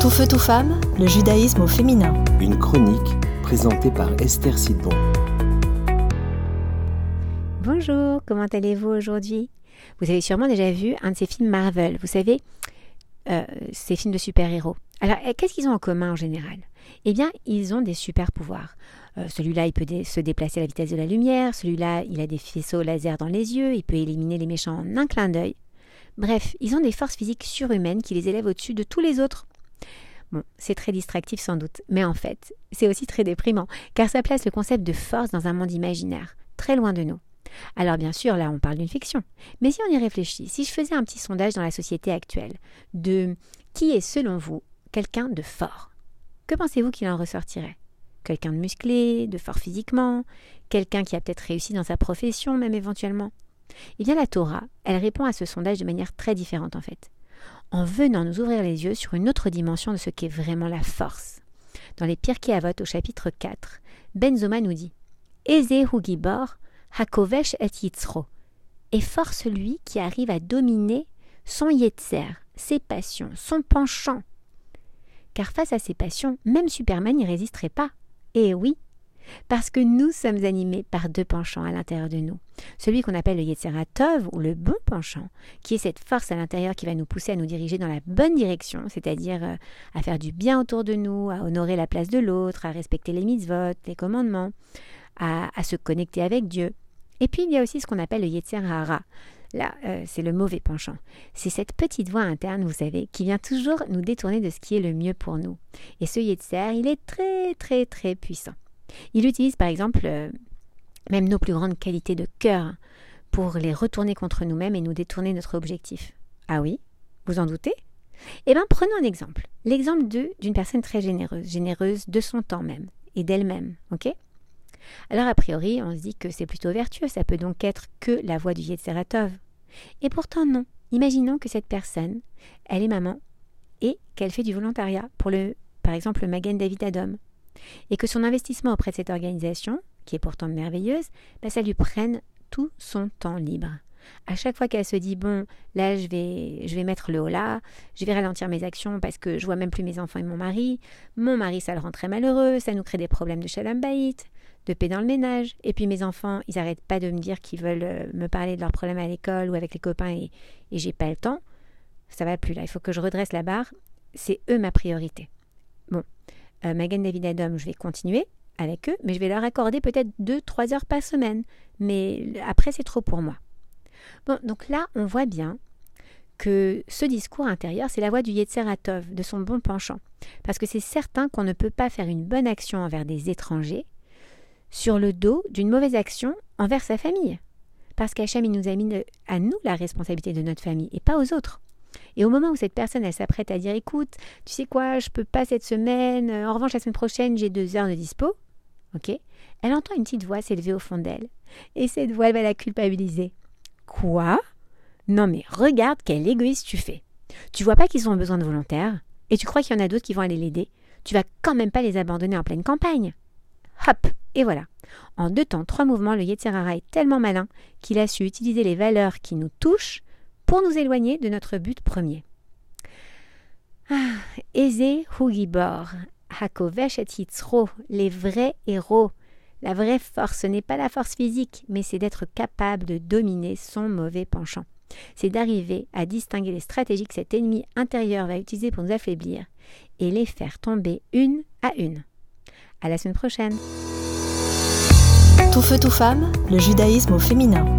Tout 0.00 0.08
feu, 0.08 0.26
tout 0.26 0.38
femme, 0.38 0.80
le 0.98 1.06
judaïsme 1.06 1.60
au 1.60 1.66
féminin. 1.66 2.24
Une 2.40 2.58
chronique 2.58 3.20
présentée 3.42 3.90
par 3.90 4.10
Esther 4.18 4.58
Sidbon. 4.58 4.88
Bonjour, 7.62 8.22
comment 8.24 8.46
allez-vous 8.50 8.88
aujourd'hui? 8.88 9.50
Vous 10.00 10.10
avez 10.10 10.22
sûrement 10.22 10.48
déjà 10.48 10.72
vu 10.72 10.94
un 11.02 11.10
de 11.10 11.16
ces 11.18 11.26
films 11.26 11.50
Marvel, 11.50 11.98
vous 12.00 12.06
savez, 12.06 12.40
euh, 13.28 13.44
ces 13.72 13.94
films 13.94 14.14
de 14.14 14.18
super-héros. 14.18 14.74
Alors, 15.02 15.18
eh, 15.26 15.34
qu'est-ce 15.34 15.52
qu'ils 15.52 15.68
ont 15.68 15.74
en 15.74 15.78
commun 15.78 16.12
en 16.12 16.16
général? 16.16 16.56
Eh 17.04 17.12
bien, 17.12 17.30
ils 17.44 17.74
ont 17.74 17.82
des 17.82 17.92
super 17.92 18.32
pouvoirs. 18.32 18.76
Euh, 19.18 19.28
celui-là, 19.28 19.66
il 19.66 19.74
peut 19.74 19.84
se 20.02 20.20
déplacer 20.20 20.60
à 20.60 20.62
la 20.62 20.66
vitesse 20.66 20.92
de 20.92 20.96
la 20.96 21.04
lumière, 21.04 21.54
celui-là, 21.54 22.04
il 22.08 22.22
a 22.22 22.26
des 22.26 22.38
faisceaux 22.38 22.80
laser 22.80 23.18
dans 23.18 23.26
les 23.26 23.54
yeux, 23.54 23.74
il 23.74 23.82
peut 23.82 23.96
éliminer 23.96 24.38
les 24.38 24.46
méchants 24.46 24.78
en 24.78 24.96
un 24.96 25.06
clin 25.06 25.28
d'œil. 25.28 25.56
Bref, 26.16 26.56
ils 26.60 26.74
ont 26.74 26.80
des 26.80 26.90
forces 26.90 27.16
physiques 27.16 27.44
surhumaines 27.44 28.00
qui 28.00 28.14
les 28.14 28.30
élèvent 28.30 28.46
au-dessus 28.46 28.72
de 28.72 28.82
tous 28.82 29.00
les 29.00 29.20
autres. 29.20 29.46
Bon, 30.32 30.44
c'est 30.58 30.76
très 30.76 30.92
distractif 30.92 31.40
sans 31.40 31.56
doute, 31.56 31.82
mais 31.88 32.04
en 32.04 32.14
fait, 32.14 32.54
c'est 32.70 32.88
aussi 32.88 33.06
très 33.06 33.24
déprimant, 33.24 33.66
car 33.94 34.08
ça 34.08 34.22
place 34.22 34.44
le 34.44 34.52
concept 34.52 34.84
de 34.84 34.92
force 34.92 35.30
dans 35.30 35.48
un 35.48 35.52
monde 35.52 35.72
imaginaire, 35.72 36.36
très 36.56 36.76
loin 36.76 36.92
de 36.92 37.02
nous. 37.02 37.18
Alors 37.74 37.98
bien 37.98 38.12
sûr, 38.12 38.36
là 38.36 38.48
on 38.50 38.60
parle 38.60 38.76
d'une 38.76 38.88
fiction, 38.88 39.24
mais 39.60 39.72
si 39.72 39.80
on 39.88 39.92
y 39.92 39.98
réfléchit, 39.98 40.48
si 40.48 40.64
je 40.64 40.70
faisais 40.70 40.94
un 40.94 41.02
petit 41.02 41.18
sondage 41.18 41.54
dans 41.54 41.62
la 41.62 41.72
société 41.72 42.12
actuelle 42.12 42.52
de 42.94 43.36
qui 43.74 43.90
est 43.90 44.00
selon 44.00 44.38
vous 44.38 44.62
quelqu'un 44.92 45.28
de 45.28 45.42
fort, 45.42 45.90
que 46.46 46.54
pensez-vous 46.54 46.90
qu'il 46.90 47.08
en 47.08 47.16
ressortirait? 47.16 47.76
Quelqu'un 48.22 48.52
de 48.52 48.58
musclé, 48.58 49.26
de 49.26 49.38
fort 49.38 49.58
physiquement, 49.58 50.24
quelqu'un 50.68 51.02
qui 51.02 51.16
a 51.16 51.20
peut-être 51.20 51.40
réussi 51.40 51.72
dans 51.72 51.84
sa 51.84 51.96
profession 51.96 52.56
même 52.56 52.74
éventuellement? 52.74 53.32
Eh 53.98 54.04
bien 54.04 54.14
la 54.14 54.26
Torah, 54.26 54.62
elle 54.84 54.96
répond 54.96 55.24
à 55.24 55.32
ce 55.32 55.44
sondage 55.44 55.78
de 55.78 55.84
manière 55.84 56.14
très 56.14 56.34
différente 56.34 56.76
en 56.76 56.80
fait 56.80 57.10
en 57.72 57.84
venant 57.84 58.24
nous 58.24 58.40
ouvrir 58.40 58.62
les 58.62 58.84
yeux 58.84 58.94
sur 58.94 59.14
une 59.14 59.28
autre 59.28 59.50
dimension 59.50 59.92
de 59.92 59.96
ce 59.96 60.10
qu'est 60.10 60.28
vraiment 60.28 60.68
la 60.68 60.82
force. 60.82 61.40
Dans 61.96 62.06
les 62.06 62.16
Pirkei 62.16 62.52
Avot 62.52 62.72
au 62.80 62.84
chapitre 62.84 63.30
4, 63.30 63.80
Benzoma 64.14 64.60
nous 64.60 64.72
dit 64.72 64.92
Eze 65.46 65.86
Gibor, 66.02 66.56
Hakovesh 66.98 67.54
et 67.60 67.70
Yitzro. 67.82 68.26
Et 68.92 69.00
fort 69.00 69.32
celui 69.32 69.80
qui 69.84 70.00
arrive 70.00 70.30
à 70.30 70.40
dominer 70.40 71.06
son 71.44 71.70
Yetzer, 71.70 72.26
ses 72.56 72.80
passions, 72.80 73.30
son 73.36 73.62
penchant. 73.62 74.22
Car 75.34 75.52
face 75.52 75.72
à 75.72 75.78
ses 75.78 75.94
passions, 75.94 76.38
même 76.44 76.68
Superman 76.68 77.16
n'y 77.16 77.24
résisterait 77.24 77.68
pas. 77.68 77.90
Et 78.34 78.52
oui, 78.52 78.76
parce 79.48 79.70
que 79.70 79.80
nous 79.80 80.10
sommes 80.12 80.44
animés 80.44 80.84
par 80.90 81.08
deux 81.08 81.24
penchants 81.24 81.64
à 81.64 81.72
l'intérieur 81.72 82.08
de 82.08 82.18
nous. 82.18 82.38
Celui 82.78 83.02
qu'on 83.02 83.14
appelle 83.14 83.36
le 83.36 83.42
Yetzeratov 83.42 84.28
ou 84.32 84.38
le 84.38 84.54
bon 84.54 84.74
penchant, 84.84 85.28
qui 85.62 85.74
est 85.74 85.78
cette 85.78 85.98
force 85.98 86.30
à 86.30 86.36
l'intérieur 86.36 86.74
qui 86.74 86.86
va 86.86 86.94
nous 86.94 87.06
pousser 87.06 87.32
à 87.32 87.36
nous 87.36 87.46
diriger 87.46 87.78
dans 87.78 87.88
la 87.88 88.00
bonne 88.06 88.34
direction, 88.34 88.84
c'est-à-dire 88.88 89.42
euh, 89.42 89.56
à 89.94 90.02
faire 90.02 90.18
du 90.18 90.32
bien 90.32 90.60
autour 90.60 90.84
de 90.84 90.94
nous, 90.94 91.30
à 91.30 91.42
honorer 91.42 91.76
la 91.76 91.86
place 91.86 92.08
de 92.08 92.18
l'autre, 92.18 92.66
à 92.66 92.70
respecter 92.70 93.12
les 93.12 93.24
mitzvot, 93.24 93.72
les 93.86 93.96
commandements, 93.96 94.50
à, 95.18 95.50
se 95.62 95.76
connecter 95.76 96.22
avec 96.22 96.48
Dieu. 96.48 96.72
Et 97.20 97.28
puis 97.28 97.42
il 97.44 97.52
y 97.52 97.58
a 97.58 97.62
aussi 97.62 97.80
ce 97.80 97.86
qu'on 97.86 97.98
appelle 97.98 98.22
le 98.22 98.28
Yetzerara. 98.28 99.02
Là, 99.52 99.74
euh, 99.84 100.04
c'est 100.06 100.22
le 100.22 100.32
mauvais 100.32 100.60
penchant. 100.60 100.96
C'est 101.34 101.50
cette 101.50 101.72
petite 101.72 102.08
voix 102.08 102.22
interne, 102.22 102.64
vous 102.64 102.72
savez, 102.72 103.08
qui 103.10 103.24
vient 103.24 103.38
toujours 103.38 103.82
nous 103.88 104.00
détourner 104.00 104.40
de 104.40 104.48
ce 104.48 104.60
qui 104.60 104.76
est 104.76 104.80
le 104.80 104.94
mieux 104.94 105.14
pour 105.14 105.38
nous. 105.38 105.58
Et 106.00 106.06
ce 106.06 106.20
Yetzer, 106.20 106.72
il 106.74 106.86
est 106.86 107.04
très 107.04 107.54
très 107.56 107.84
très 107.84 108.14
puissant. 108.14 108.54
Il 109.14 109.26
utilise 109.26 109.56
par 109.56 109.68
exemple 109.68 110.00
euh, 110.04 110.30
même 111.10 111.28
nos 111.28 111.38
plus 111.38 111.52
grandes 111.52 111.78
qualités 111.78 112.14
de 112.14 112.26
cœur 112.38 112.74
pour 113.30 113.54
les 113.54 113.72
retourner 113.72 114.14
contre 114.14 114.44
nous-mêmes 114.44 114.74
et 114.74 114.80
nous 114.80 114.94
détourner 114.94 115.32
notre 115.32 115.56
objectif. 115.56 116.12
Ah 116.48 116.60
oui 116.60 116.80
Vous 117.26 117.38
en 117.38 117.46
doutez? 117.46 117.74
Eh 118.46 118.52
bien, 118.54 118.64
prenons 118.68 118.92
un 119.00 119.04
exemple. 119.04 119.46
L'exemple 119.64 120.04
d'une 120.04 120.52
personne 120.52 120.82
très 120.82 121.00
généreuse, 121.00 121.46
généreuse 121.46 122.06
de 122.08 122.20
son 122.20 122.42
temps 122.42 122.62
même 122.62 122.86
et 123.14 123.24
d'elle-même, 123.24 123.76
ok? 123.92 124.12
Alors, 125.10 125.26
a 125.26 125.34
priori, 125.34 125.80
on 125.82 125.96
se 125.96 126.02
dit 126.02 126.14
que 126.14 126.30
c'est 126.30 126.46
plutôt 126.46 126.72
vertueux, 126.72 127.08
ça 127.08 127.24
peut 127.24 127.36
donc 127.36 127.64
être 127.64 127.86
que 128.00 128.20
la 128.24 128.38
voix 128.38 128.54
du 128.54 128.62
Yetzeratov. 128.62 129.30
Et 130.02 130.08
pourtant, 130.08 130.46
non. 130.46 130.64
Imaginons 130.92 131.38
que 131.38 131.48
cette 131.48 131.66
personne, 131.66 132.20
elle 132.64 132.82
est 132.82 132.88
maman 132.88 133.20
et 133.80 133.98
qu'elle 134.16 134.32
fait 134.32 134.42
du 134.42 134.52
volontariat 134.52 135.08
pour 135.18 135.30
le, 135.30 135.54
par 135.82 135.94
exemple, 135.94 136.22
le 136.22 136.28
Magen 136.28 136.58
David 136.58 136.82
Adom 136.82 137.16
et 137.90 137.96
que 137.96 138.06
son 138.06 138.24
investissement 138.24 138.72
auprès 138.72 138.90
de 138.90 138.96
cette 138.96 139.10
organisation, 139.10 139.80
qui 140.04 140.16
est 140.16 140.20
pourtant 140.20 140.48
merveilleuse, 140.48 141.08
bah, 141.42 141.50
ça 141.50 141.62
lui 141.62 141.74
prenne 141.74 142.20
tout 142.50 142.70
son 142.78 143.10
temps 143.18 143.36
libre. 143.36 143.70
À 144.26 144.34
chaque 144.34 144.56
fois 144.56 144.66
qu'elle 144.66 144.84
se 144.84 144.96
dit 144.96 145.14
bon, 145.14 145.46
là 145.74 145.96
je 145.96 146.08
vais, 146.08 146.66
je 146.66 146.74
vais 146.74 146.84
mettre 146.84 147.12
le 147.12 147.20
haut 147.20 147.28
là, 147.28 147.60
je 147.94 148.04
vais 148.04 148.14
ralentir 148.14 148.48
mes 148.48 148.64
actions 148.64 148.98
parce 148.98 149.18
que 149.18 149.38
je 149.38 149.46
vois 149.46 149.56
même 149.56 149.70
plus 149.70 149.84
mes 149.84 149.98
enfants 149.98 150.18
et 150.18 150.24
mon 150.24 150.36
mari. 150.36 150.80
Mon 151.16 151.36
mari, 151.36 151.60
ça 151.60 151.74
le 151.74 151.80
rend 151.80 151.90
très 151.90 152.08
malheureux, 152.08 152.58
ça 152.60 152.74
nous 152.74 152.82
crée 152.82 152.98
des 152.98 153.08
problèmes 153.08 153.42
de 153.42 153.48
shalom 153.48 153.80
de 154.66 154.74
paix 154.74 154.88
dans 154.88 155.00
le 155.00 155.06
ménage. 155.06 155.56
Et 155.64 155.72
puis 155.72 155.86
mes 155.86 156.02
enfants, 156.02 156.40
ils 156.48 156.56
n'arrêtent 156.56 156.82
pas 156.82 157.00
de 157.00 157.10
me 157.10 157.18
dire 157.18 157.40
qu'ils 157.40 157.60
veulent 157.60 157.82
euh, 157.82 158.06
me 158.12 158.26
parler 158.26 158.56
de 158.56 158.60
leurs 158.60 158.72
problèmes 158.72 158.98
à 158.98 159.06
l'école 159.06 159.50
ou 159.50 159.54
avec 159.54 159.74
les 159.74 159.80
copains 159.80 160.10
et, 160.10 160.30
et 160.70 160.78
j'ai 160.78 160.92
pas 160.92 161.08
le 161.08 161.16
temps. 161.16 161.40
Ça 162.08 162.24
va 162.24 162.36
plus 162.36 162.54
là. 162.54 162.62
Il 162.62 162.68
faut 162.68 162.80
que 162.80 162.92
je 162.92 163.00
redresse 163.00 163.32
la 163.32 163.42
barre. 163.42 163.72
C'est 164.14 164.40
eux 164.50 164.58
ma 164.58 164.72
priorité. 164.72 165.30
Euh, 166.64 166.74
David 166.74 167.26
Adam, 167.26 167.56
je 167.56 167.66
vais 167.66 167.74
continuer 167.74 168.26
avec 168.58 168.88
eux, 168.88 168.96
mais 169.02 169.14
je 169.14 169.20
vais 169.20 169.28
leur 169.28 169.42
accorder 169.42 169.80
peut-être 169.80 170.10
2-3 170.20 170.74
heures 170.74 170.86
par 170.86 171.02
semaine. 171.02 171.44
Mais 171.78 172.32
après, 172.46 172.72
c'est 172.72 172.82
trop 172.82 173.00
pour 173.00 173.22
moi. 173.22 173.36
Bon, 174.26 174.38
donc 174.42 174.68
là, 174.68 174.86
on 174.94 175.06
voit 175.06 175.26
bien 175.26 175.58
que 176.38 176.82
ce 176.88 177.04
discours 177.04 177.46
intérieur, 177.46 177.90
c'est 177.90 178.00
la 178.00 178.10
voix 178.10 178.22
du 178.22 178.30
Yetzeratov, 178.30 179.14
de 179.14 179.22
son 179.22 179.40
bon 179.40 179.60
penchant. 179.60 180.00
Parce 180.42 180.58
que 180.58 180.66
c'est 180.66 180.80
certain 180.80 181.28
qu'on 181.28 181.44
ne 181.44 181.52
peut 181.52 181.70
pas 181.70 181.90
faire 181.90 182.08
une 182.08 182.24
bonne 182.24 182.46
action 182.46 182.78
envers 182.78 183.04
des 183.04 183.30
étrangers 183.30 183.86
sur 184.70 184.98
le 184.98 185.12
dos 185.12 185.42
d'une 185.50 185.68
mauvaise 185.68 185.94
action 185.94 186.34
envers 186.58 186.82
sa 186.82 186.96
famille. 186.96 187.38
Parce 187.96 188.14
qu'Hachem, 188.14 188.44
il 188.44 188.52
nous 188.52 188.68
a 188.68 188.76
mis 188.76 189.04
à 189.26 189.38
nous 189.38 189.58
la 189.64 189.74
responsabilité 189.74 190.32
de 190.32 190.42
notre 190.42 190.62
famille 190.62 190.88
et 190.92 191.00
pas 191.00 191.18
aux 191.18 191.34
autres. 191.34 191.60
Et 192.20 192.24
au 192.26 192.28
moment 192.28 192.50
où 192.50 192.56
cette 192.56 192.74
personne, 192.74 193.02
elle 193.02 193.14
s'apprête 193.14 193.50
à 193.50 193.58
dire 193.58 193.74
écoute, 193.74 194.12
tu 194.44 194.52
sais 194.52 194.66
quoi, 194.66 194.98
je 194.98 195.08
peux 195.08 195.24
pas 195.24 195.46
cette 195.46 195.64
semaine, 195.64 196.30
en 196.30 196.52
revanche 196.52 196.74
la 196.74 196.78
semaine 196.78 196.92
prochaine 196.92 197.38
j'ai 197.38 197.48
deux 197.48 197.76
heures 197.76 197.88
de 197.88 197.94
dispo, 197.94 198.34
ok 198.94 199.18
Elle 199.62 199.72
entend 199.72 199.94
une 199.94 200.02
petite 200.04 200.24
voix 200.24 200.42
s'élever 200.42 200.74
au 200.74 200.78
fond 200.78 200.98
d'elle. 200.98 201.28
Et 201.76 201.88
cette 201.88 202.12
voix, 202.12 202.28
elle 202.28 202.34
va 202.34 202.42
la 202.42 202.52
culpabiliser. 202.52 203.32
Quoi? 203.86 204.38
Non 205.08 205.28
mais 205.28 205.44
regarde 205.48 206.00
quel 206.04 206.28
égoïste 206.28 206.66
tu 206.66 206.76
fais. 206.76 207.02
Tu 207.54 207.64
vois 207.64 207.74
pas 207.74 207.88
qu'ils 207.88 208.06
ont 208.10 208.16
besoin 208.16 208.36
de 208.36 208.44
volontaires 208.44 209.00
et 209.30 209.38
tu 209.38 209.46
crois 209.46 209.62
qu'il 209.62 209.74
y 209.74 209.80
en 209.80 209.82
a 209.82 209.88
d'autres 209.88 210.04
qui 210.04 210.12
vont 210.12 210.20
aller 210.20 210.36
l'aider. 210.36 210.68
Tu 211.04 211.14
vas 211.14 211.24
quand 211.40 211.54
même 211.54 211.70
pas 211.70 211.80
les 211.80 211.96
abandonner 211.96 212.36
en 212.36 212.42
pleine 212.42 212.62
campagne. 212.62 213.14
Hop 213.88 214.06
Et 214.34 214.44
voilà. 214.44 214.66
En 215.16 215.30
deux 215.30 215.46
temps, 215.46 215.64
trois 215.64 215.86
mouvements, 215.86 216.16
le 216.16 216.24
Yetzirara 216.24 216.76
est 216.76 216.90
tellement 216.90 217.18
malin 217.18 217.48
qu'il 217.80 217.98
a 217.98 218.06
su 218.06 218.26
utiliser 218.26 218.62
les 218.62 218.74
valeurs 218.74 219.20
qui 219.20 219.36
nous 219.36 219.48
touchent 219.58 220.02
pour 220.50 220.62
nous 220.62 220.76
éloigner 220.76 221.16
de 221.16 221.28
notre 221.28 221.58
but 221.58 221.80
premier. 221.80 222.24
Ah, 223.88 224.14
Eze 224.52 225.06
Hugibor, 225.20 225.90
Hakovesh 226.40 226.98
et 226.98 227.04
Yitzro, 227.18 227.68
les 227.88 228.08
vrais 228.08 228.56
héros. 228.66 229.12
La 229.62 229.74
vraie 229.74 230.00
force, 230.00 230.40
ce 230.40 230.48
n'est 230.48 230.60
pas 230.60 230.76
la 230.76 230.88
force 230.88 231.14
physique, 231.14 231.64
mais 231.68 231.84
c'est 231.84 232.00
d'être 232.00 232.24
capable 232.34 232.84
de 232.84 232.98
dominer 232.98 233.54
son 233.54 233.88
mauvais 233.88 234.24
penchant. 234.24 234.64
C'est 235.14 235.30
d'arriver 235.30 235.86
à 235.92 236.04
distinguer 236.04 236.50
les 236.50 236.58
stratégies 236.58 237.06
que 237.06 237.14
cet 237.14 237.32
ennemi 237.32 237.64
intérieur 237.76 238.26
va 238.26 238.36
utiliser 238.36 238.72
pour 238.72 238.82
nous 238.82 238.90
affaiblir 238.90 239.44
et 240.00 240.10
les 240.10 240.26
faire 240.26 240.58
tomber 240.58 241.00
une 241.12 241.44
à 241.62 241.70
une. 241.76 242.02
À 242.80 242.88
la 242.88 242.98
semaine 242.98 243.14
prochaine. 243.14 243.56
Tout 245.52 245.62
feu, 245.62 245.78
tout 245.78 245.92
femme, 245.92 246.32
le 246.50 246.58
judaïsme 246.58 247.12
au 247.12 247.20
féminin. 247.20 247.72